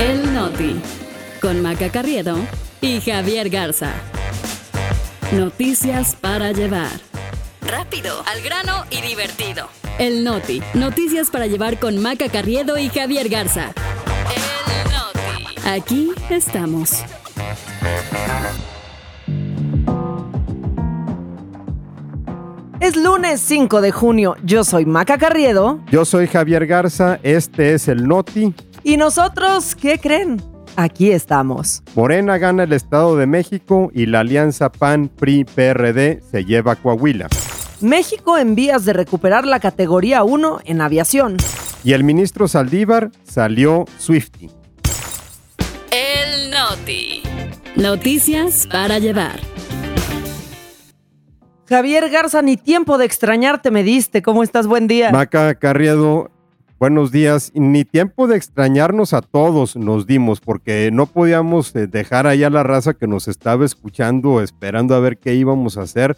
El 0.00 0.32
Noti, 0.32 0.80
con 1.42 1.60
Maca 1.60 1.90
Carriedo 1.90 2.38
y 2.80 3.02
Javier 3.02 3.50
Garza. 3.50 3.92
Noticias 5.32 6.16
para 6.16 6.52
llevar. 6.52 6.88
Rápido, 7.60 8.22
al 8.26 8.40
grano 8.40 8.86
y 8.90 9.02
divertido. 9.02 9.68
El 9.98 10.24
Noti, 10.24 10.62
noticias 10.72 11.30
para 11.30 11.46
llevar 11.48 11.78
con 11.78 11.98
Maca 11.98 12.30
Carriedo 12.30 12.78
y 12.78 12.88
Javier 12.88 13.28
Garza. 13.28 13.72
El 14.34 14.90
Noti. 14.90 15.68
Aquí 15.68 16.12
estamos. 16.30 17.04
Es 22.80 22.96
lunes 22.96 23.42
5 23.42 23.82
de 23.82 23.92
junio. 23.92 24.36
Yo 24.42 24.64
soy 24.64 24.86
Maca 24.86 25.18
Carriedo. 25.18 25.80
Yo 25.92 26.06
soy 26.06 26.26
Javier 26.26 26.66
Garza. 26.66 27.20
Este 27.22 27.74
es 27.74 27.86
el 27.88 28.08
Noti. 28.08 28.54
¿Y 28.82 28.96
nosotros 28.96 29.74
qué 29.74 29.98
creen? 29.98 30.42
Aquí 30.76 31.10
estamos. 31.10 31.82
Morena 31.94 32.38
gana 32.38 32.62
el 32.62 32.72
Estado 32.72 33.16
de 33.16 33.26
México 33.26 33.90
y 33.92 34.06
la 34.06 34.20
alianza 34.20 34.70
PAN-PRI-PRD 34.70 36.22
se 36.22 36.44
lleva 36.44 36.72
a 36.72 36.76
Coahuila. 36.76 37.28
México 37.80 38.38
en 38.38 38.54
vías 38.54 38.84
de 38.84 38.92
recuperar 38.92 39.46
la 39.46 39.60
categoría 39.60 40.22
1 40.22 40.60
en 40.64 40.80
aviación. 40.80 41.36
Y 41.82 41.92
el 41.92 42.04
ministro 42.04 42.46
Saldívar 42.46 43.10
salió 43.24 43.84
Swifty. 43.98 44.50
El 45.90 46.50
Noti. 46.50 47.22
Noticias 47.76 48.66
para 48.70 48.98
llevar. 48.98 49.40
Javier 51.68 52.10
Garza, 52.10 52.42
ni 52.42 52.56
tiempo 52.56 52.98
de 52.98 53.04
extrañarte 53.04 53.70
me 53.70 53.82
diste. 53.82 54.22
¿Cómo 54.22 54.42
estás? 54.42 54.66
Buen 54.66 54.88
día. 54.88 55.12
Maca 55.12 55.54
Carriedo, 55.54 56.30
buenos 56.80 57.12
días. 57.12 57.52
Ni 57.54 57.84
tiempo 57.84 58.26
de 58.26 58.36
extrañarnos 58.36 59.12
a 59.12 59.20
todos 59.20 59.76
nos 59.76 60.06
dimos 60.06 60.40
porque 60.40 60.90
no 60.90 61.06
podíamos 61.06 61.76
eh, 61.76 61.86
dejar 61.86 62.26
ahí 62.26 62.42
a 62.42 62.50
la 62.50 62.62
raza 62.62 62.94
que 62.94 63.06
nos 63.06 63.28
estaba 63.28 63.66
escuchando, 63.66 64.42
esperando 64.42 64.94
a 64.94 65.00
ver 65.00 65.18
qué 65.18 65.34
íbamos 65.34 65.76
a 65.76 65.82
hacer. 65.82 66.16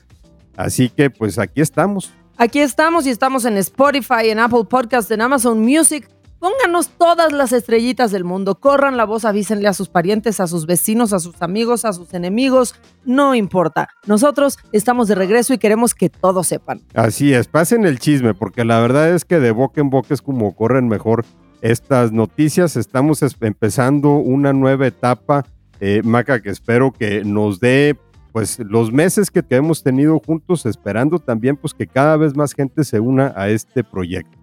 Así 0.56 0.88
que 0.88 1.10
pues 1.10 1.38
aquí 1.38 1.60
estamos. 1.60 2.12
Aquí 2.36 2.60
estamos 2.60 3.06
y 3.06 3.10
estamos 3.10 3.44
en 3.44 3.56
Spotify, 3.58 4.30
en 4.30 4.38
Apple 4.38 4.64
Podcast, 4.70 5.10
en 5.10 5.20
Amazon 5.20 5.60
Music. 5.60 6.08
Pónganos 6.42 6.88
todas 6.98 7.32
las 7.32 7.52
estrellitas 7.52 8.10
del 8.10 8.24
mundo, 8.24 8.56
corran 8.56 8.96
la 8.96 9.04
voz, 9.04 9.24
avísenle 9.24 9.68
a 9.68 9.74
sus 9.74 9.88
parientes, 9.88 10.40
a 10.40 10.48
sus 10.48 10.66
vecinos, 10.66 11.12
a 11.12 11.20
sus 11.20 11.40
amigos, 11.40 11.84
a 11.84 11.92
sus 11.92 12.12
enemigos, 12.14 12.74
no 13.04 13.36
importa. 13.36 13.88
Nosotros 14.08 14.58
estamos 14.72 15.06
de 15.06 15.14
regreso 15.14 15.54
y 15.54 15.58
queremos 15.58 15.94
que 15.94 16.08
todos 16.08 16.48
sepan. 16.48 16.80
Así 16.94 17.32
es, 17.32 17.46
pasen 17.46 17.86
el 17.86 18.00
chisme, 18.00 18.34
porque 18.34 18.64
la 18.64 18.80
verdad 18.80 19.14
es 19.14 19.24
que 19.24 19.38
de 19.38 19.52
boca 19.52 19.80
en 19.80 19.90
boca 19.90 20.12
es 20.12 20.20
como 20.20 20.52
corren 20.56 20.88
mejor 20.88 21.24
estas 21.60 22.10
noticias. 22.10 22.74
Estamos 22.74 23.22
empezando 23.22 24.16
una 24.16 24.52
nueva 24.52 24.88
etapa, 24.88 25.46
eh, 25.78 26.02
Maca, 26.02 26.42
que 26.42 26.50
espero 26.50 26.90
que 26.90 27.24
nos 27.24 27.60
dé 27.60 27.96
pues 28.32 28.58
los 28.58 28.90
meses 28.90 29.30
que 29.30 29.44
hemos 29.50 29.84
tenido 29.84 30.18
juntos, 30.18 30.66
esperando 30.66 31.20
también 31.20 31.56
pues 31.56 31.72
que 31.72 31.86
cada 31.86 32.16
vez 32.16 32.34
más 32.34 32.52
gente 32.52 32.82
se 32.82 32.98
una 32.98 33.32
a 33.36 33.48
este 33.48 33.84
proyecto. 33.84 34.41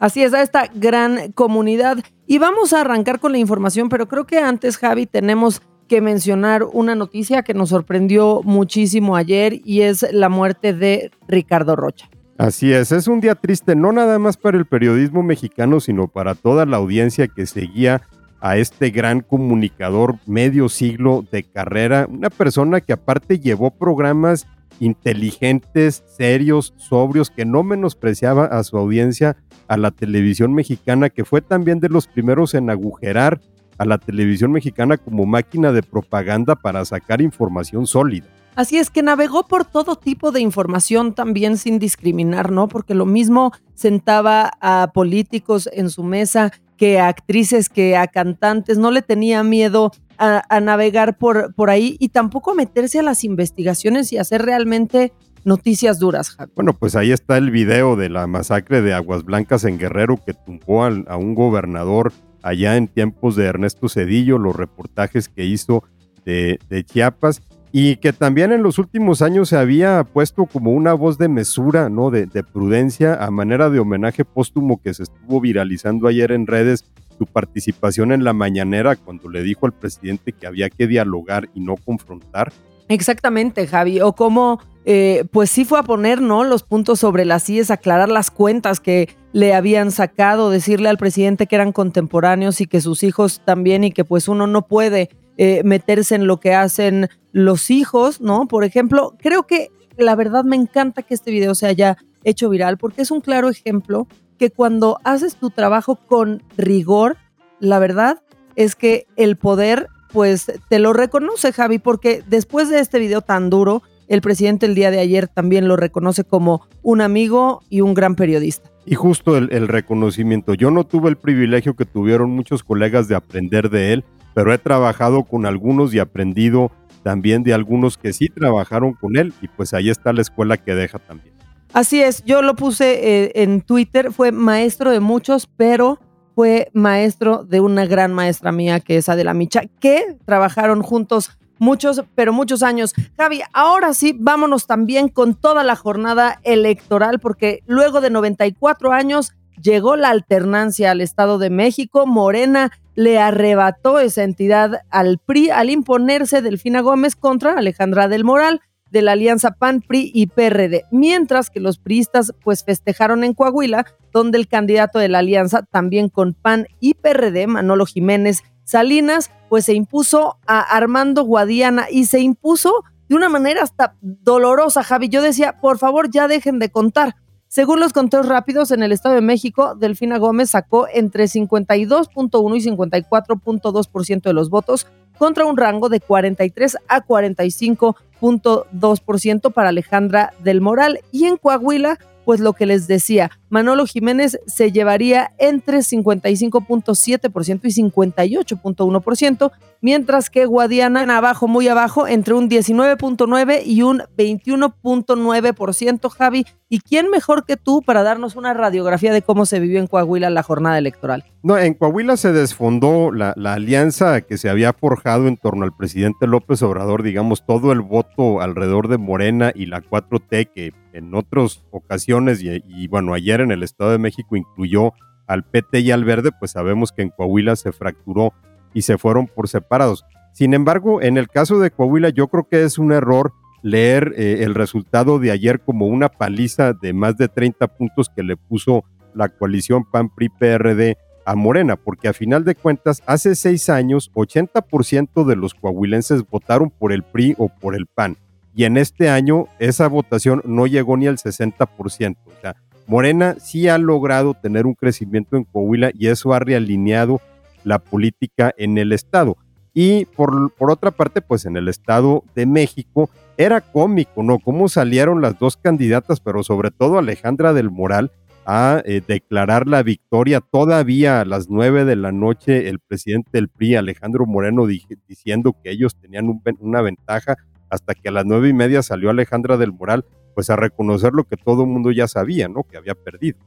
Así 0.00 0.22
es, 0.22 0.32
a 0.32 0.42
esta 0.42 0.64
gran 0.74 1.30
comunidad. 1.32 1.98
Y 2.26 2.38
vamos 2.38 2.72
a 2.72 2.80
arrancar 2.80 3.20
con 3.20 3.32
la 3.32 3.38
información, 3.38 3.90
pero 3.90 4.08
creo 4.08 4.26
que 4.26 4.38
antes, 4.38 4.78
Javi, 4.78 5.06
tenemos 5.06 5.60
que 5.88 6.00
mencionar 6.00 6.64
una 6.64 6.94
noticia 6.94 7.42
que 7.42 7.52
nos 7.52 7.68
sorprendió 7.68 8.40
muchísimo 8.42 9.14
ayer 9.14 9.60
y 9.64 9.82
es 9.82 10.06
la 10.12 10.28
muerte 10.28 10.72
de 10.72 11.10
Ricardo 11.28 11.76
Rocha. 11.76 12.08
Así 12.38 12.72
es, 12.72 12.92
es 12.92 13.08
un 13.08 13.20
día 13.20 13.34
triste 13.34 13.76
no 13.76 13.92
nada 13.92 14.18
más 14.18 14.38
para 14.38 14.56
el 14.56 14.64
periodismo 14.64 15.22
mexicano, 15.22 15.80
sino 15.80 16.08
para 16.08 16.34
toda 16.34 16.64
la 16.64 16.78
audiencia 16.78 17.28
que 17.28 17.44
seguía 17.44 18.00
a 18.40 18.56
este 18.56 18.88
gran 18.88 19.20
comunicador 19.20 20.16
medio 20.26 20.70
siglo 20.70 21.26
de 21.30 21.42
carrera, 21.42 22.06
una 22.08 22.30
persona 22.30 22.80
que 22.80 22.94
aparte 22.94 23.38
llevó 23.38 23.70
programas 23.70 24.46
inteligentes, 24.78 26.04
serios, 26.06 26.74
sobrios, 26.76 27.30
que 27.30 27.44
no 27.44 27.62
menospreciaba 27.62 28.44
a 28.46 28.62
su 28.64 28.76
audiencia, 28.78 29.36
a 29.68 29.76
la 29.76 29.90
televisión 29.90 30.54
mexicana, 30.54 31.10
que 31.10 31.24
fue 31.24 31.40
también 31.40 31.80
de 31.80 31.88
los 31.88 32.06
primeros 32.06 32.54
en 32.54 32.70
agujerar 32.70 33.40
a 33.78 33.84
la 33.84 33.98
televisión 33.98 34.52
mexicana 34.52 34.98
como 34.98 35.26
máquina 35.26 35.72
de 35.72 35.82
propaganda 35.82 36.54
para 36.54 36.84
sacar 36.84 37.22
información 37.22 37.86
sólida. 37.86 38.26
Así 38.56 38.78
es 38.78 38.90
que 38.90 39.02
navegó 39.02 39.46
por 39.46 39.64
todo 39.64 39.96
tipo 39.96 40.32
de 40.32 40.40
información 40.40 41.14
también 41.14 41.56
sin 41.56 41.78
discriminar, 41.78 42.50
¿no? 42.50 42.68
Porque 42.68 42.94
lo 42.94 43.06
mismo 43.06 43.52
sentaba 43.74 44.52
a 44.60 44.90
políticos 44.92 45.68
en 45.72 45.88
su 45.88 46.02
mesa 46.02 46.52
que 46.76 46.98
a 46.98 47.08
actrices, 47.08 47.68
que 47.68 47.96
a 47.96 48.06
cantantes, 48.06 48.76
no 48.78 48.90
le 48.90 49.02
tenía 49.02 49.42
miedo 49.42 49.92
a, 50.20 50.60
navegar 50.60 51.16
por, 51.16 51.54
por 51.54 51.70
ahí 51.70 51.96
y 51.98 52.10
tampoco 52.10 52.54
meterse 52.54 52.98
a 52.98 53.02
las 53.02 53.24
investigaciones 53.24 54.12
y 54.12 54.18
hacer 54.18 54.42
realmente 54.42 55.12
noticias 55.44 55.98
duras, 55.98 56.36
Bueno, 56.54 56.74
pues 56.74 56.96
ahí 56.96 57.12
está 57.12 57.38
el 57.38 57.50
video 57.50 57.96
de 57.96 58.10
la 58.10 58.26
masacre 58.26 58.82
de 58.82 58.92
Aguas 58.92 59.24
Blancas 59.24 59.64
en 59.64 59.78
Guerrero 59.78 60.18
que 60.24 60.34
tumbó 60.34 60.84
a 60.84 61.16
un 61.16 61.34
gobernador 61.34 62.12
allá 62.42 62.76
en 62.76 62.88
tiempos 62.88 63.36
de 63.36 63.46
Ernesto 63.46 63.88
Cedillo, 63.88 64.38
los 64.38 64.54
reportajes 64.54 65.28
que 65.28 65.44
hizo 65.44 65.84
de, 66.24 66.58
Chiapas 66.84 67.42
y 67.72 67.96
que 67.96 68.12
también 68.12 68.52
en 68.52 68.62
los 68.62 68.78
últimos 68.78 69.22
años 69.22 69.48
se 69.48 69.56
había 69.56 70.04
puesto 70.04 70.46
como 70.46 70.72
una 70.72 70.92
voz 70.92 71.18
de 71.18 71.28
mesura, 71.28 71.88
¿no? 71.88 72.10
De, 72.10 72.26
prudencia 72.44 73.14
a 73.14 73.30
manera 73.30 73.70
de 73.70 73.78
homenaje 73.78 74.24
póstumo 74.24 74.80
que 74.82 74.94
se 74.94 75.04
estuvo 75.04 75.40
viralizando 75.40 76.08
ayer 76.08 76.32
en 76.32 76.46
redes 76.46 76.84
su 77.20 77.26
participación 77.26 78.12
en 78.12 78.24
la 78.24 78.32
mañanera 78.32 78.96
cuando 78.96 79.28
le 79.28 79.42
dijo 79.42 79.66
al 79.66 79.72
presidente 79.72 80.32
que 80.32 80.46
había 80.46 80.70
que 80.70 80.86
dialogar 80.86 81.50
y 81.54 81.60
no 81.60 81.76
confrontar. 81.76 82.50
Exactamente, 82.88 83.66
Javi, 83.66 84.00
o 84.00 84.14
cómo 84.14 84.58
eh, 84.86 85.26
pues 85.30 85.50
sí 85.50 85.66
fue 85.66 85.78
a 85.78 85.82
poner, 85.82 86.22
¿no? 86.22 86.44
Los 86.44 86.62
puntos 86.62 87.00
sobre 87.00 87.26
las 87.26 87.48
IES, 87.50 87.70
aclarar 87.70 88.08
las 88.08 88.30
cuentas 88.30 88.80
que 88.80 89.14
le 89.34 89.52
habían 89.52 89.90
sacado, 89.90 90.48
decirle 90.48 90.88
al 90.88 90.96
presidente 90.96 91.46
que 91.46 91.56
eran 91.56 91.72
contemporáneos 91.72 92.62
y 92.62 92.66
que 92.66 92.80
sus 92.80 93.02
hijos 93.02 93.42
también 93.44 93.84
y 93.84 93.92
que 93.92 94.06
pues 94.06 94.26
uno 94.26 94.46
no 94.46 94.66
puede 94.66 95.10
eh, 95.36 95.60
meterse 95.62 96.14
en 96.14 96.26
lo 96.26 96.40
que 96.40 96.54
hacen 96.54 97.10
los 97.32 97.70
hijos, 97.70 98.22
¿no? 98.22 98.48
Por 98.48 98.64
ejemplo, 98.64 99.14
creo 99.18 99.46
que 99.46 99.68
la 99.98 100.16
verdad 100.16 100.44
me 100.44 100.56
encanta 100.56 101.02
que 101.02 101.12
este 101.12 101.30
video 101.30 101.54
se 101.54 101.66
haya 101.66 101.98
hecho 102.24 102.48
viral 102.48 102.78
porque 102.78 103.02
es 103.02 103.10
un 103.10 103.20
claro 103.20 103.50
ejemplo 103.50 104.08
que 104.40 104.50
cuando 104.50 104.98
haces 105.04 105.36
tu 105.36 105.50
trabajo 105.50 105.96
con 105.96 106.42
rigor, 106.56 107.18
la 107.58 107.78
verdad 107.78 108.22
es 108.56 108.74
que 108.74 109.06
el 109.16 109.36
poder 109.36 109.88
pues 110.14 110.50
te 110.70 110.78
lo 110.78 110.94
reconoce, 110.94 111.52
Javi, 111.52 111.78
porque 111.78 112.24
después 112.26 112.70
de 112.70 112.80
este 112.80 112.98
video 112.98 113.20
tan 113.20 113.50
duro, 113.50 113.82
el 114.08 114.22
presidente 114.22 114.64
el 114.64 114.74
día 114.74 114.90
de 114.90 114.98
ayer 114.98 115.28
también 115.28 115.68
lo 115.68 115.76
reconoce 115.76 116.24
como 116.24 116.66
un 116.82 117.02
amigo 117.02 117.60
y 117.68 117.82
un 117.82 117.92
gran 117.92 118.14
periodista. 118.14 118.70
Y 118.86 118.94
justo 118.94 119.36
el, 119.36 119.52
el, 119.52 119.68
reconocimiento. 119.68 120.54
Yo 120.54 120.70
no 120.70 120.84
tuve 120.84 121.10
el 121.10 121.16
privilegio 121.16 121.76
que 121.76 121.84
tuvieron 121.84 122.30
muchos 122.30 122.64
colegas 122.64 123.08
de 123.08 123.16
aprender 123.16 123.68
de 123.68 123.92
él, 123.92 124.04
pero 124.32 124.54
he 124.54 124.58
trabajado 124.58 125.24
con 125.24 125.44
algunos 125.44 125.92
y 125.92 125.98
aprendido 125.98 126.72
también 127.02 127.42
de 127.42 127.52
algunos 127.52 127.98
que 127.98 128.14
sí 128.14 128.28
trabajaron 128.28 128.94
con 128.94 129.18
él 129.18 129.34
y 129.42 129.48
pues 129.48 129.74
ahí 129.74 129.90
está 129.90 130.14
la 130.14 130.22
escuela 130.22 130.56
que 130.56 130.74
deja 130.74 130.98
también. 130.98 131.39
Así 131.72 132.02
es, 132.02 132.24
yo 132.24 132.42
lo 132.42 132.56
puse 132.56 133.24
eh, 133.24 133.32
en 133.36 133.60
Twitter, 133.60 134.12
fue 134.12 134.32
maestro 134.32 134.90
de 134.90 134.98
muchos, 134.98 135.46
pero 135.56 136.00
fue 136.34 136.68
maestro 136.72 137.44
de 137.44 137.60
una 137.60 137.86
gran 137.86 138.12
maestra 138.12 138.50
mía 138.50 138.80
que 138.80 138.96
es 138.96 139.08
Adela 139.08 139.34
Micha, 139.34 139.62
que 139.78 140.16
trabajaron 140.24 140.82
juntos 140.82 141.30
muchos, 141.58 142.02
pero 142.16 142.32
muchos 142.32 142.64
años. 142.64 142.92
Javi, 143.16 143.42
ahora 143.52 143.94
sí, 143.94 144.16
vámonos 144.18 144.66
también 144.66 145.08
con 145.08 145.34
toda 145.34 145.62
la 145.62 145.76
jornada 145.76 146.40
electoral, 146.42 147.20
porque 147.20 147.62
luego 147.66 148.00
de 148.00 148.10
94 148.10 148.92
años 148.92 149.34
llegó 149.62 149.94
la 149.94 150.08
alternancia 150.08 150.90
al 150.90 151.00
Estado 151.00 151.38
de 151.38 151.50
México. 151.50 152.06
Morena 152.06 152.72
le 152.96 153.18
arrebató 153.18 154.00
esa 154.00 154.24
entidad 154.24 154.80
al 154.90 155.18
PRI 155.18 155.50
al 155.50 155.70
imponerse 155.70 156.42
Delfina 156.42 156.80
Gómez 156.80 157.14
contra 157.14 157.52
Alejandra 157.52 158.08
del 158.08 158.24
Moral 158.24 158.60
de 158.90 159.02
la 159.02 159.12
alianza 159.12 159.52
PAN, 159.52 159.82
PRI 159.82 160.10
y 160.14 160.26
PRD, 160.26 160.84
mientras 160.90 161.50
que 161.50 161.60
los 161.60 161.78
priistas 161.78 162.32
pues 162.42 162.64
festejaron 162.64 163.24
en 163.24 163.34
Coahuila, 163.34 163.86
donde 164.12 164.38
el 164.38 164.48
candidato 164.48 164.98
de 164.98 165.08
la 165.08 165.20
alianza, 165.20 165.62
también 165.62 166.08
con 166.08 166.34
PAN 166.34 166.66
y 166.80 166.94
PRD, 166.94 167.46
Manolo 167.46 167.86
Jiménez 167.86 168.42
Salinas, 168.64 169.30
pues 169.48 169.64
se 169.64 169.74
impuso 169.74 170.38
a 170.46 170.60
Armando 170.60 171.24
Guadiana 171.24 171.86
y 171.90 172.06
se 172.06 172.20
impuso 172.20 172.84
de 173.08 173.16
una 173.16 173.28
manera 173.28 173.62
hasta 173.64 173.96
dolorosa, 174.00 174.84
Javi. 174.84 175.08
Yo 175.08 175.22
decía, 175.22 175.60
por 175.60 175.78
favor, 175.78 176.10
ya 176.10 176.28
dejen 176.28 176.60
de 176.60 176.70
contar. 176.70 177.16
Según 177.48 177.80
los 177.80 177.92
conteos 177.92 178.28
rápidos 178.28 178.70
en 178.70 178.84
el 178.84 178.92
Estado 178.92 179.16
de 179.16 179.22
México, 179.22 179.74
Delfina 179.74 180.18
Gómez 180.18 180.50
sacó 180.50 180.86
entre 180.92 181.24
52.1 181.24 182.56
y 182.56 182.70
54.2% 182.70 184.22
de 184.22 184.32
los 184.32 184.50
votos 184.50 184.86
contra 185.20 185.44
un 185.44 185.56
rango 185.58 185.90
de 185.90 186.00
43 186.00 186.78
a 186.88 187.04
45.2% 187.04 189.52
para 189.52 189.68
Alejandra 189.68 190.32
del 190.42 190.62
Moral. 190.62 191.00
Y 191.12 191.26
en 191.26 191.36
Coahuila, 191.36 191.98
pues 192.24 192.40
lo 192.40 192.54
que 192.54 192.64
les 192.64 192.86
decía, 192.86 193.30
Manolo 193.50 193.84
Jiménez 193.84 194.38
se 194.46 194.72
llevaría 194.72 195.32
entre 195.38 195.78
55.7% 195.78 197.60
y 197.64 197.82
58.1%, 197.82 199.52
mientras 199.80 200.30
que 200.30 200.46
Guadiana 200.46 201.00
abajo, 201.16 201.48
muy 201.48 201.66
abajo, 201.68 202.06
entre 202.06 202.34
un 202.34 202.48
19.9 202.48 203.62
y 203.66 203.82
un 203.82 204.02
21.9%, 204.16 206.08
Javi. 206.08 206.46
¿Y 206.68 206.78
quién 206.78 207.10
mejor 207.10 207.44
que 207.44 207.56
tú 207.56 207.82
para 207.82 208.04
darnos 208.04 208.36
una 208.36 208.54
radiografía 208.54 209.12
de 209.12 209.22
cómo 209.22 209.44
se 209.44 209.58
vivió 209.58 209.80
en 209.80 209.88
Coahuila 209.88 210.30
la 210.30 210.44
jornada 210.44 210.78
electoral? 210.78 211.24
No, 211.42 211.58
en 211.58 211.74
Coahuila 211.74 212.16
se 212.16 212.32
desfondó 212.32 213.10
la, 213.10 213.32
la 213.36 213.54
alianza 213.54 214.20
que 214.20 214.38
se 214.38 214.48
había 214.48 214.72
forjado 214.72 215.26
en 215.26 215.36
torno 215.36 215.64
al 215.64 215.74
presidente 215.74 216.28
López 216.28 216.62
Obrador, 216.62 217.02
digamos, 217.02 217.44
todo 217.44 217.72
el 217.72 217.80
voto 217.80 218.40
alrededor 218.40 218.86
de 218.86 218.98
Morena 218.98 219.50
y 219.52 219.66
la 219.66 219.82
4T, 219.82 220.50
que 220.54 220.72
en 220.92 221.14
otras 221.14 221.64
ocasiones 221.70 222.42
y, 222.42 222.62
y 222.68 222.88
bueno, 222.88 223.14
ayer 223.14 223.39
en 223.42 223.52
el 223.52 223.62
Estado 223.62 223.90
de 223.90 223.98
México 223.98 224.36
incluyó 224.36 224.92
al 225.26 225.44
PT 225.44 225.80
y 225.80 225.90
al 225.90 226.04
Verde, 226.04 226.30
pues 226.38 226.52
sabemos 226.52 226.92
que 226.92 227.02
en 227.02 227.10
Coahuila 227.10 227.56
se 227.56 227.72
fracturó 227.72 228.32
y 228.74 228.82
se 228.82 228.98
fueron 228.98 229.26
por 229.26 229.48
separados. 229.48 230.04
Sin 230.32 230.54
embargo, 230.54 231.02
en 231.02 231.18
el 231.18 231.28
caso 231.28 231.58
de 231.58 231.70
Coahuila, 231.70 232.10
yo 232.10 232.28
creo 232.28 232.48
que 232.48 232.64
es 232.64 232.78
un 232.78 232.92
error 232.92 233.32
leer 233.62 234.14
eh, 234.16 234.38
el 234.40 234.54
resultado 234.54 235.18
de 235.18 235.30
ayer 235.30 235.60
como 235.60 235.86
una 235.86 236.08
paliza 236.08 236.72
de 236.72 236.92
más 236.92 237.16
de 237.16 237.28
30 237.28 237.68
puntos 237.68 238.08
que 238.08 238.22
le 238.22 238.36
puso 238.36 238.84
la 239.14 239.28
coalición 239.28 239.84
PAN-PRI-PRD 239.84 240.96
a 241.26 241.34
Morena, 241.34 241.76
porque 241.76 242.08
a 242.08 242.12
final 242.12 242.44
de 242.44 242.54
cuentas, 242.54 243.02
hace 243.06 243.34
seis 243.34 243.68
años, 243.68 244.10
80% 244.14 245.24
de 245.24 245.36
los 245.36 245.54
coahuilenses 245.54 246.28
votaron 246.28 246.70
por 246.70 246.92
el 246.92 247.02
PRI 247.02 247.34
o 247.38 247.48
por 247.48 247.74
el 247.74 247.86
PAN, 247.86 248.16
y 248.54 248.64
en 248.64 248.76
este 248.76 249.10
año 249.10 249.46
esa 249.58 249.88
votación 249.88 250.42
no 250.44 250.66
llegó 250.66 250.96
ni 250.96 251.06
al 251.06 251.18
60%. 251.18 252.16
O 252.24 252.40
sea, 252.40 252.56
Morena 252.90 253.36
sí 253.38 253.68
ha 253.68 253.78
logrado 253.78 254.34
tener 254.34 254.66
un 254.66 254.74
crecimiento 254.74 255.36
en 255.36 255.44
Coahuila 255.44 255.92
y 255.94 256.08
eso 256.08 256.34
ha 256.34 256.40
realineado 256.40 257.20
la 257.62 257.78
política 257.78 258.52
en 258.58 258.78
el 258.78 258.90
Estado. 258.90 259.36
Y 259.72 260.06
por, 260.06 260.52
por 260.54 260.72
otra 260.72 260.90
parte, 260.90 261.20
pues 261.20 261.44
en 261.44 261.56
el 261.56 261.68
Estado 261.68 262.24
de 262.34 262.46
México 262.46 263.08
era 263.36 263.60
cómico, 263.60 264.24
¿no? 264.24 264.40
Cómo 264.40 264.68
salieron 264.68 265.20
las 265.20 265.38
dos 265.38 265.56
candidatas, 265.56 266.18
pero 266.18 266.42
sobre 266.42 266.72
todo 266.72 266.98
Alejandra 266.98 267.52
del 267.52 267.70
Moral, 267.70 268.10
a 268.44 268.82
eh, 268.84 269.00
declarar 269.06 269.68
la 269.68 269.84
victoria 269.84 270.40
todavía 270.40 271.20
a 271.20 271.24
las 271.24 271.48
nueve 271.48 271.84
de 271.84 271.94
la 271.94 272.10
noche 272.10 272.68
el 272.68 272.80
presidente 272.80 273.30
del 273.32 273.48
PRI, 273.48 273.76
Alejandro 273.76 274.26
Moreno, 274.26 274.66
diciendo 274.66 275.54
que 275.62 275.70
ellos 275.70 275.94
tenían 275.94 276.42
una 276.58 276.82
ventaja, 276.82 277.36
hasta 277.68 277.94
que 277.94 278.08
a 278.08 278.12
las 278.12 278.26
nueve 278.26 278.48
y 278.48 278.52
media 278.52 278.82
salió 278.82 279.10
Alejandra 279.10 279.56
del 279.56 279.72
Moral, 279.72 280.04
pues 280.40 280.48
a 280.48 280.56
reconocer 280.56 281.12
lo 281.12 281.24
que 281.24 281.36
todo 281.36 281.64
el 281.64 281.68
mundo 281.68 281.92
ya 281.92 282.08
sabía, 282.08 282.48
¿no? 282.48 282.62
Que 282.62 282.78
había 282.78 282.94
perdido. 282.94 283.38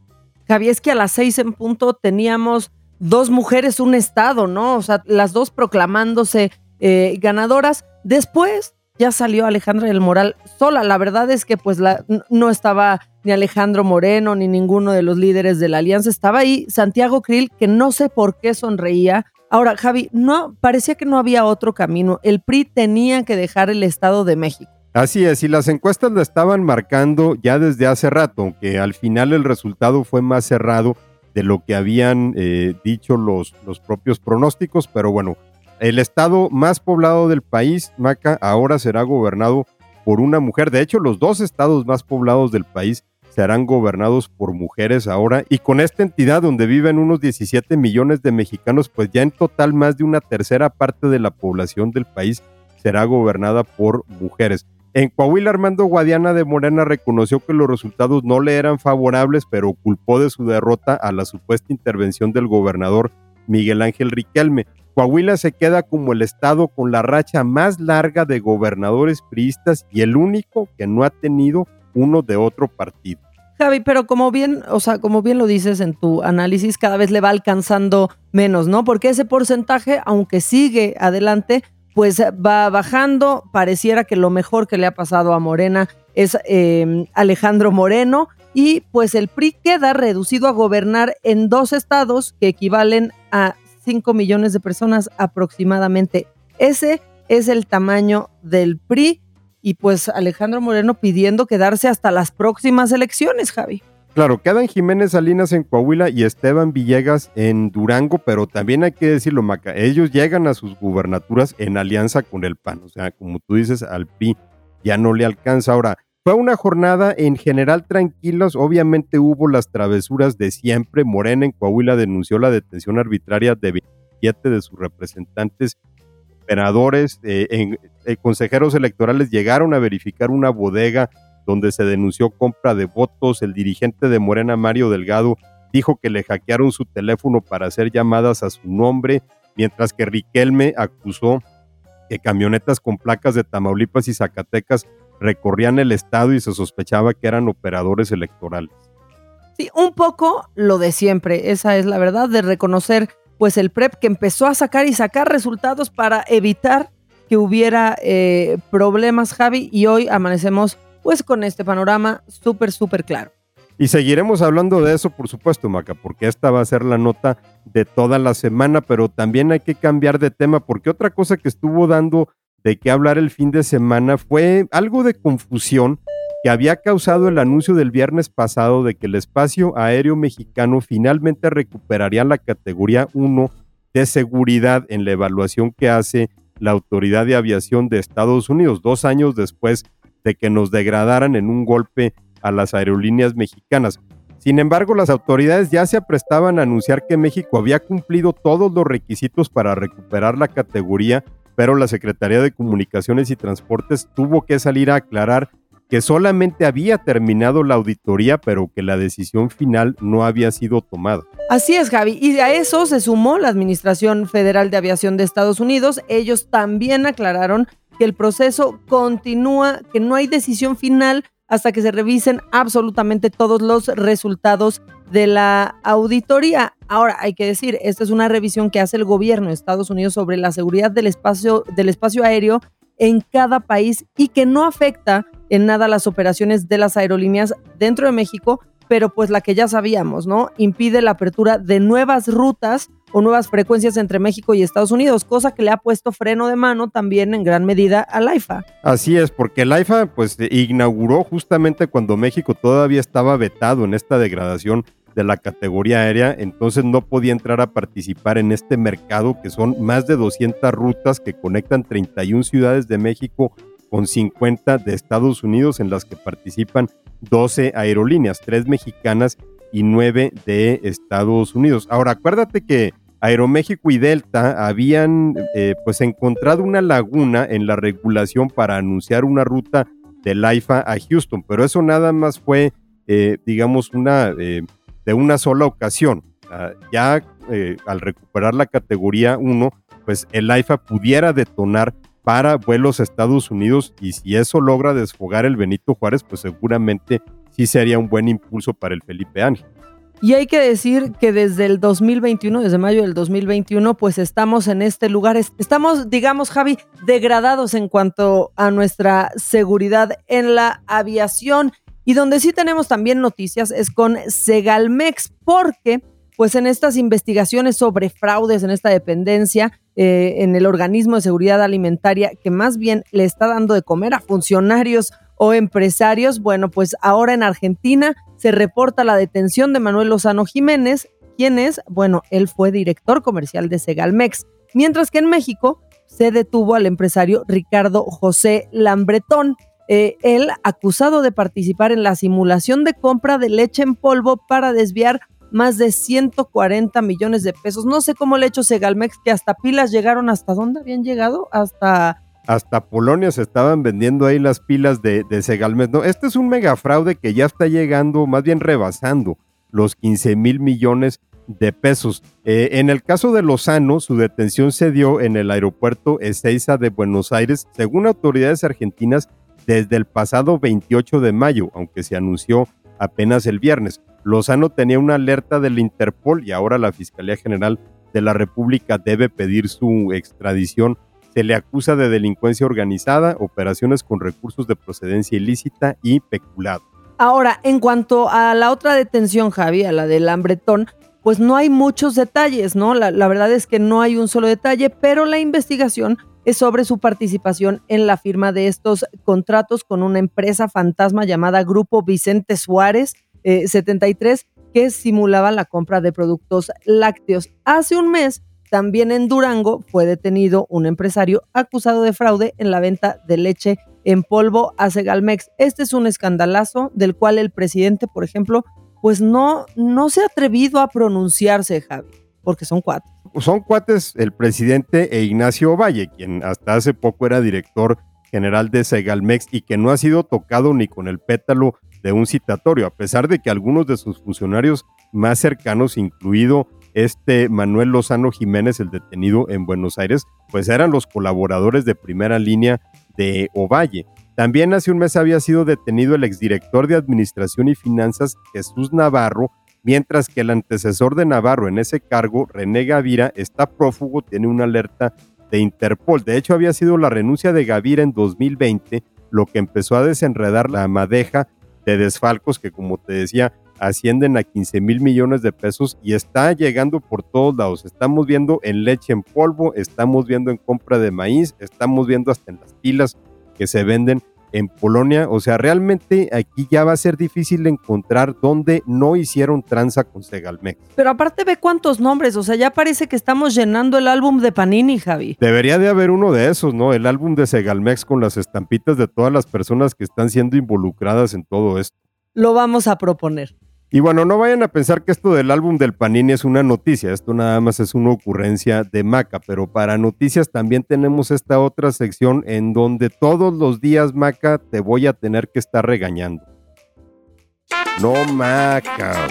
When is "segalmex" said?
314.28-315.34, 333.80-334.46, 348.64-349.18, 355.42-355.90, 414.90-415.52, 428.84-429.48, 480.24-480.80, 487.48-488.06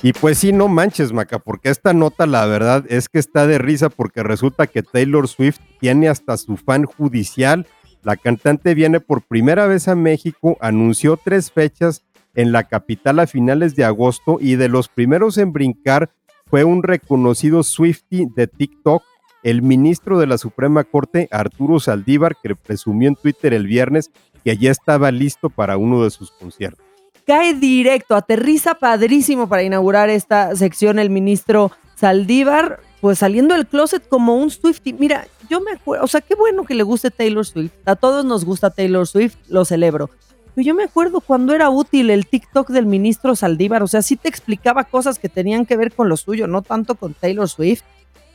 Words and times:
Y 0.00 0.12
pues 0.12 0.38
sí, 0.38 0.52
no 0.52 0.68
manches, 0.68 1.12
Maca, 1.12 1.40
porque 1.40 1.70
esta 1.70 1.92
nota 1.92 2.26
la 2.26 2.46
verdad 2.46 2.84
es 2.88 3.08
que 3.08 3.18
está 3.18 3.48
de 3.48 3.58
risa 3.58 3.88
porque 3.88 4.22
resulta 4.22 4.68
que 4.68 4.84
Taylor 4.84 5.26
Swift 5.26 5.58
tiene 5.80 6.08
hasta 6.08 6.36
su 6.36 6.56
fan 6.56 6.84
judicial 6.84 7.66
la 8.08 8.16
cantante 8.16 8.72
viene 8.72 9.00
por 9.00 9.20
primera 9.20 9.66
vez 9.66 9.86
a 9.86 9.94
México, 9.94 10.56
anunció 10.62 11.18
tres 11.22 11.52
fechas 11.52 12.06
en 12.34 12.52
la 12.52 12.64
capital 12.64 13.18
a 13.18 13.26
finales 13.26 13.76
de 13.76 13.84
agosto 13.84 14.38
y 14.40 14.56
de 14.56 14.70
los 14.70 14.88
primeros 14.88 15.36
en 15.36 15.52
brincar 15.52 16.08
fue 16.46 16.64
un 16.64 16.82
reconocido 16.82 17.62
Swifty 17.62 18.24
de 18.34 18.46
TikTok, 18.46 19.02
el 19.42 19.60
ministro 19.60 20.18
de 20.18 20.26
la 20.26 20.38
Suprema 20.38 20.84
Corte, 20.84 21.28
Arturo 21.30 21.80
Saldívar, 21.80 22.36
que 22.42 22.56
presumió 22.56 23.08
en 23.08 23.14
Twitter 23.14 23.52
el 23.52 23.66
viernes 23.66 24.10
que 24.42 24.56
ya 24.56 24.70
estaba 24.70 25.10
listo 25.10 25.50
para 25.50 25.76
uno 25.76 26.02
de 26.02 26.08
sus 26.08 26.30
conciertos. 26.30 26.82
Cae 27.26 27.52
directo, 27.52 28.16
aterriza 28.16 28.76
padrísimo 28.76 29.50
para 29.50 29.64
inaugurar 29.64 30.08
esta 30.08 30.56
sección 30.56 30.98
el 30.98 31.10
ministro 31.10 31.72
Saldívar, 31.94 32.80
pues 33.00 33.18
saliendo 33.18 33.54
del 33.54 33.66
closet 33.66 34.06
como 34.08 34.36
un 34.36 34.50
Swifty. 34.50 34.92
Mira, 34.92 35.26
yo 35.48 35.60
me 35.60 35.72
acuerdo, 35.72 36.04
o 36.04 36.08
sea, 36.08 36.20
qué 36.20 36.34
bueno 36.34 36.64
que 36.64 36.74
le 36.74 36.82
guste 36.82 37.10
Taylor 37.10 37.44
Swift. 37.44 37.72
A 37.84 37.96
todos 37.96 38.24
nos 38.24 38.44
gusta 38.44 38.70
Taylor 38.70 39.06
Swift, 39.06 39.36
lo 39.48 39.64
celebro. 39.64 40.10
Pero 40.54 40.66
yo 40.66 40.74
me 40.74 40.84
acuerdo 40.84 41.20
cuando 41.20 41.54
era 41.54 41.70
útil 41.70 42.10
el 42.10 42.26
TikTok 42.26 42.70
del 42.70 42.86
ministro 42.86 43.36
Saldívar, 43.36 43.82
o 43.82 43.86
sea, 43.86 44.02
sí 44.02 44.16
te 44.16 44.28
explicaba 44.28 44.84
cosas 44.84 45.18
que 45.18 45.28
tenían 45.28 45.66
que 45.66 45.76
ver 45.76 45.92
con 45.92 46.08
lo 46.08 46.16
suyo, 46.16 46.46
no 46.46 46.62
tanto 46.62 46.96
con 46.96 47.14
Taylor 47.14 47.48
Swift. 47.48 47.82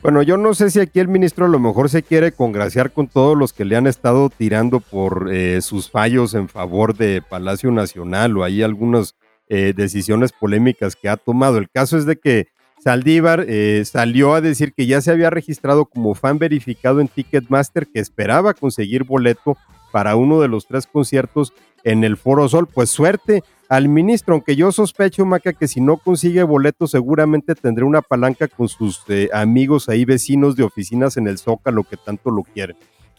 Bueno, 0.04 0.20
yo 0.22 0.36
no 0.36 0.52
sé 0.52 0.70
si 0.70 0.80
aquí 0.80 1.00
el 1.00 1.08
ministro 1.08 1.46
a 1.46 1.48
lo 1.48 1.58
mejor 1.58 1.88
se 1.88 2.02
quiere 2.02 2.32
congraciar 2.32 2.92
con 2.92 3.08
todos 3.08 3.38
los 3.38 3.54
que 3.54 3.64
le 3.64 3.76
han 3.76 3.86
estado 3.86 4.28
tirando 4.28 4.80
por 4.80 5.30
eh, 5.32 5.62
sus 5.62 5.90
fallos 5.90 6.34
en 6.34 6.48
favor 6.48 6.94
de 6.94 7.22
Palacio 7.22 7.70
Nacional 7.70 8.36
o 8.36 8.44
ahí 8.44 8.62
algunas 8.62 9.14
eh, 9.48 9.72
decisiones 9.74 10.32
polémicas 10.32 10.94
que 10.94 11.08
ha 11.08 11.16
tomado. 11.16 11.56
El 11.56 11.70
caso 11.70 11.96
es 11.96 12.04
de 12.04 12.16
que 12.16 12.48
Saldívar 12.84 13.46
eh, 13.48 13.82
salió 13.86 14.34
a 14.34 14.42
decir 14.42 14.74
que 14.74 14.84
ya 14.84 15.00
se 15.00 15.10
había 15.10 15.30
registrado 15.30 15.86
como 15.86 16.14
fan 16.14 16.38
verificado 16.38 17.00
en 17.00 17.08
Ticketmaster, 17.08 17.86
que 17.86 17.98
esperaba 17.98 18.52
conseguir 18.52 19.04
boleto 19.04 19.56
para 19.90 20.16
uno 20.16 20.38
de 20.42 20.48
los 20.48 20.66
tres 20.66 20.86
conciertos 20.86 21.54
en 21.82 22.04
el 22.04 22.18
Foro 22.18 22.46
Sol. 22.46 22.66
Pues 22.66 22.90
suerte 22.90 23.42
al 23.70 23.88
ministro, 23.88 24.34
aunque 24.34 24.54
yo 24.54 24.70
sospecho, 24.70 25.24
Maca, 25.24 25.54
que 25.54 25.66
si 25.66 25.80
no 25.80 25.96
consigue 25.96 26.42
boleto 26.42 26.86
seguramente 26.86 27.54
tendrá 27.54 27.86
una 27.86 28.02
palanca 28.02 28.48
con 28.48 28.68
sus 28.68 29.00
eh, 29.08 29.30
amigos 29.32 29.88
ahí, 29.88 30.04
vecinos 30.04 30.54
de 30.54 30.64
oficinas 30.64 31.16
en 31.16 31.26
el 31.26 31.38
Zócalo 31.38 31.84
que 31.84 31.96
tanto 31.96 32.30
lo 32.30 32.42
quieren. 32.42 32.76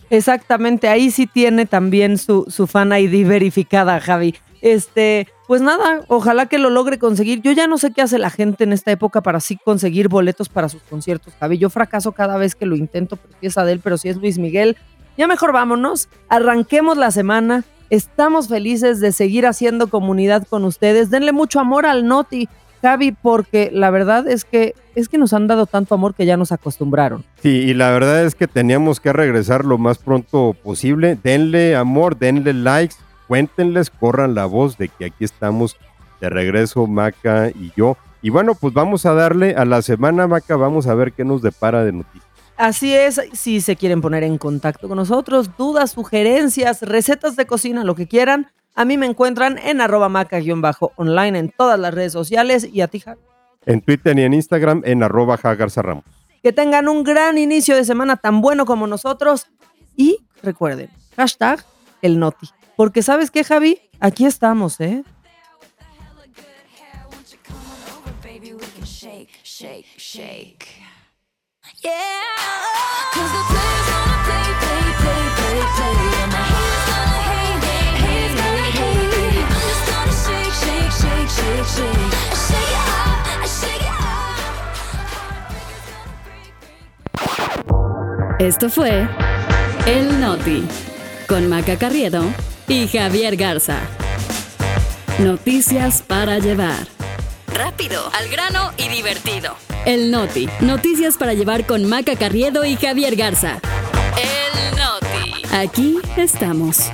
Exactamente, 0.10 0.88
ahí 0.88 1.12
sí 1.12 1.28
tiene 1.28 1.66
también 1.66 2.18
su, 2.18 2.46
su 2.48 2.68
fan 2.68 2.92
ID 2.92 3.28
verificada, 3.28 4.00
Javi. 4.00 4.36
Este, 4.62 5.28
pues 5.48 5.62
nada, 5.62 6.02
ojalá 6.08 6.48
que 6.48 6.58
lo 6.58 6.70
logre 6.70 6.98
conseguir. 6.98 7.42
Yo 7.42 7.52
ya 7.52 7.68
no 7.68 7.78
sé 7.78 7.92
qué 7.92 8.02
hace 8.02 8.18
la 8.18 8.32
gente 8.32 8.64
en 8.64 8.74
esta 8.74 8.92
época 8.92 9.22
para 9.22 9.38
así 9.38 9.58
conseguir 9.58 10.10
boletos 10.10 10.50
para 10.50 10.70
sus 10.70 10.82
conciertos, 10.84 11.34
Javi. 11.40 11.58
Yo 11.58 11.70
fracaso 11.70 12.14
cada 12.14 12.38
vez 12.38 12.56
que 12.56 12.66
lo 12.66 12.76
intento, 12.76 13.16
porque 13.16 13.48
es 13.48 13.58
Adel, 13.58 13.80
pero 13.80 13.98
si 13.98 14.10
es 14.10 14.18
Luis 14.18 14.40
Miguel. 14.40 14.76
Ya 15.18 15.28
mejor 15.28 15.54
vámonos, 15.54 16.10
arranquemos 16.30 16.98
la 16.98 17.12
semana. 17.12 17.64
Estamos 17.92 18.48
felices 18.48 19.00
de 19.00 19.12
seguir 19.12 19.46
haciendo 19.46 19.88
comunidad 19.88 20.48
con 20.48 20.66
ustedes. 20.66 21.12
Denle 21.12 21.32
mucho 21.32 21.60
amor 21.60 21.86
al 21.86 22.08
Noti, 22.08 22.50
Javi, 22.82 23.12
porque 23.12 23.70
la 23.74 23.90
verdad 23.90 24.28
es 24.28 24.46
que 24.46 24.76
es 24.96 25.10
que 25.10 25.18
nos 25.18 25.34
han 25.34 25.48
dado 25.48 25.66
tanto 25.66 25.96
amor 25.96 26.16
que 26.16 26.26
ya 26.26 26.38
nos 26.38 26.52
acostumbraron. 26.52 27.26
Sí, 27.42 27.50
y 27.50 27.74
la 27.74 27.92
verdad 27.92 28.24
es 28.24 28.36
que 28.36 28.48
teníamos 28.48 29.00
que 29.00 29.12
regresar 29.12 29.66
lo 29.66 29.78
más 29.78 29.98
pronto 29.98 30.56
posible. 30.64 31.18
Denle 31.22 31.76
amor, 31.76 32.18
denle 32.18 32.54
likes, 32.54 32.96
cuéntenles, 33.28 33.90
corran 33.90 34.36
la 34.36 34.46
voz 34.46 34.78
de 34.78 34.88
que 34.88 35.06
aquí 35.06 35.26
estamos 35.26 35.78
de 36.22 36.30
regreso, 36.30 36.88
Maca 36.88 37.50
y 37.50 37.72
yo. 37.76 37.98
Y 38.22 38.30
bueno, 38.30 38.56
pues 38.56 38.74
vamos 38.74 39.06
a 39.06 39.14
darle 39.14 39.56
a 39.56 39.66
la 39.66 39.82
semana, 39.82 40.28
Maca, 40.28 40.56
vamos 40.56 40.88
a 40.88 40.96
ver 40.96 41.12
qué 41.12 41.26
nos 41.26 41.42
depara 41.42 41.84
de 41.84 41.92
noticias. 41.92 42.26
Así 42.58 42.94
es, 42.94 43.20
si 43.34 43.60
se 43.60 43.76
quieren 43.76 44.02
poner 44.02 44.24
en 44.24 44.38
contacto 44.38 44.88
con 44.88 44.98
nosotros, 44.98 45.52
dudas, 45.58 45.92
sugerencias, 45.92 46.82
recetas 46.82 47.36
de 47.36 47.46
cocina, 47.46 47.84
lo 47.84 47.96
que 47.96 48.08
quieran, 48.08 48.48
a 48.76 48.86
mí 48.86 48.98
me 48.98 49.06
encuentran 49.06 49.58
en 49.58 49.82
arroba 49.82 50.10
maca-online 50.10 51.40
en 51.40 51.50
todas 51.50 51.80
las 51.80 51.94
redes 51.94 52.12
sociales 52.12 52.68
y 52.72 52.82
a 52.82 52.88
ti, 52.88 53.04
En 53.66 53.82
Twitter 53.82 54.18
y 54.20 54.24
en 54.24 54.34
Instagram 54.34 54.82
en 54.86 55.02
arroba 55.02 55.38
Ramos. 55.38 56.04
Que 56.44 56.52
tengan 56.52 56.88
un 56.88 57.04
gran 57.04 57.38
inicio 57.38 57.76
de 57.76 57.86
semana 57.86 58.18
tan 58.18 58.42
bueno 58.42 58.66
como 58.66 58.86
nosotros 58.86 59.48
y 59.96 60.20
recuerden, 60.44 60.90
hashtag 61.16 61.64
el 62.02 62.20
noti. 62.20 62.50
Porque 62.76 63.02
sabes 63.02 63.32
qué, 63.32 63.44
Javi, 63.44 63.80
aquí 64.00 64.26
estamos, 64.26 64.80
¿eh? 64.82 65.04
Esto 88.40 88.70
fue 88.70 89.08
El 89.86 90.20
Noti 90.20 90.62
con 91.26 91.48
Maca 91.48 91.78
Carriedo 91.78 92.22
y 92.68 92.86
Javier 92.86 93.38
Garza. 93.38 93.80
Noticias 95.20 96.02
para 96.02 96.40
llevar. 96.40 96.86
Rápido, 97.48 98.10
al 98.12 98.28
grano 98.28 98.74
y 98.78 98.90
divertido. 98.90 99.56
El 99.86 100.12
Noti. 100.12 100.50
Noticias 100.60 101.16
para 101.16 101.34
llevar 101.34 101.66
con 101.66 101.86
Maca 101.86 102.18
Carriedo 102.18 102.66
y 102.66 102.76
Javier 102.76 103.16
Garza. 103.16 103.62
El 104.18 104.78
Noti. 104.78 105.56
Aquí 105.56 105.98
estamos. 106.18 106.92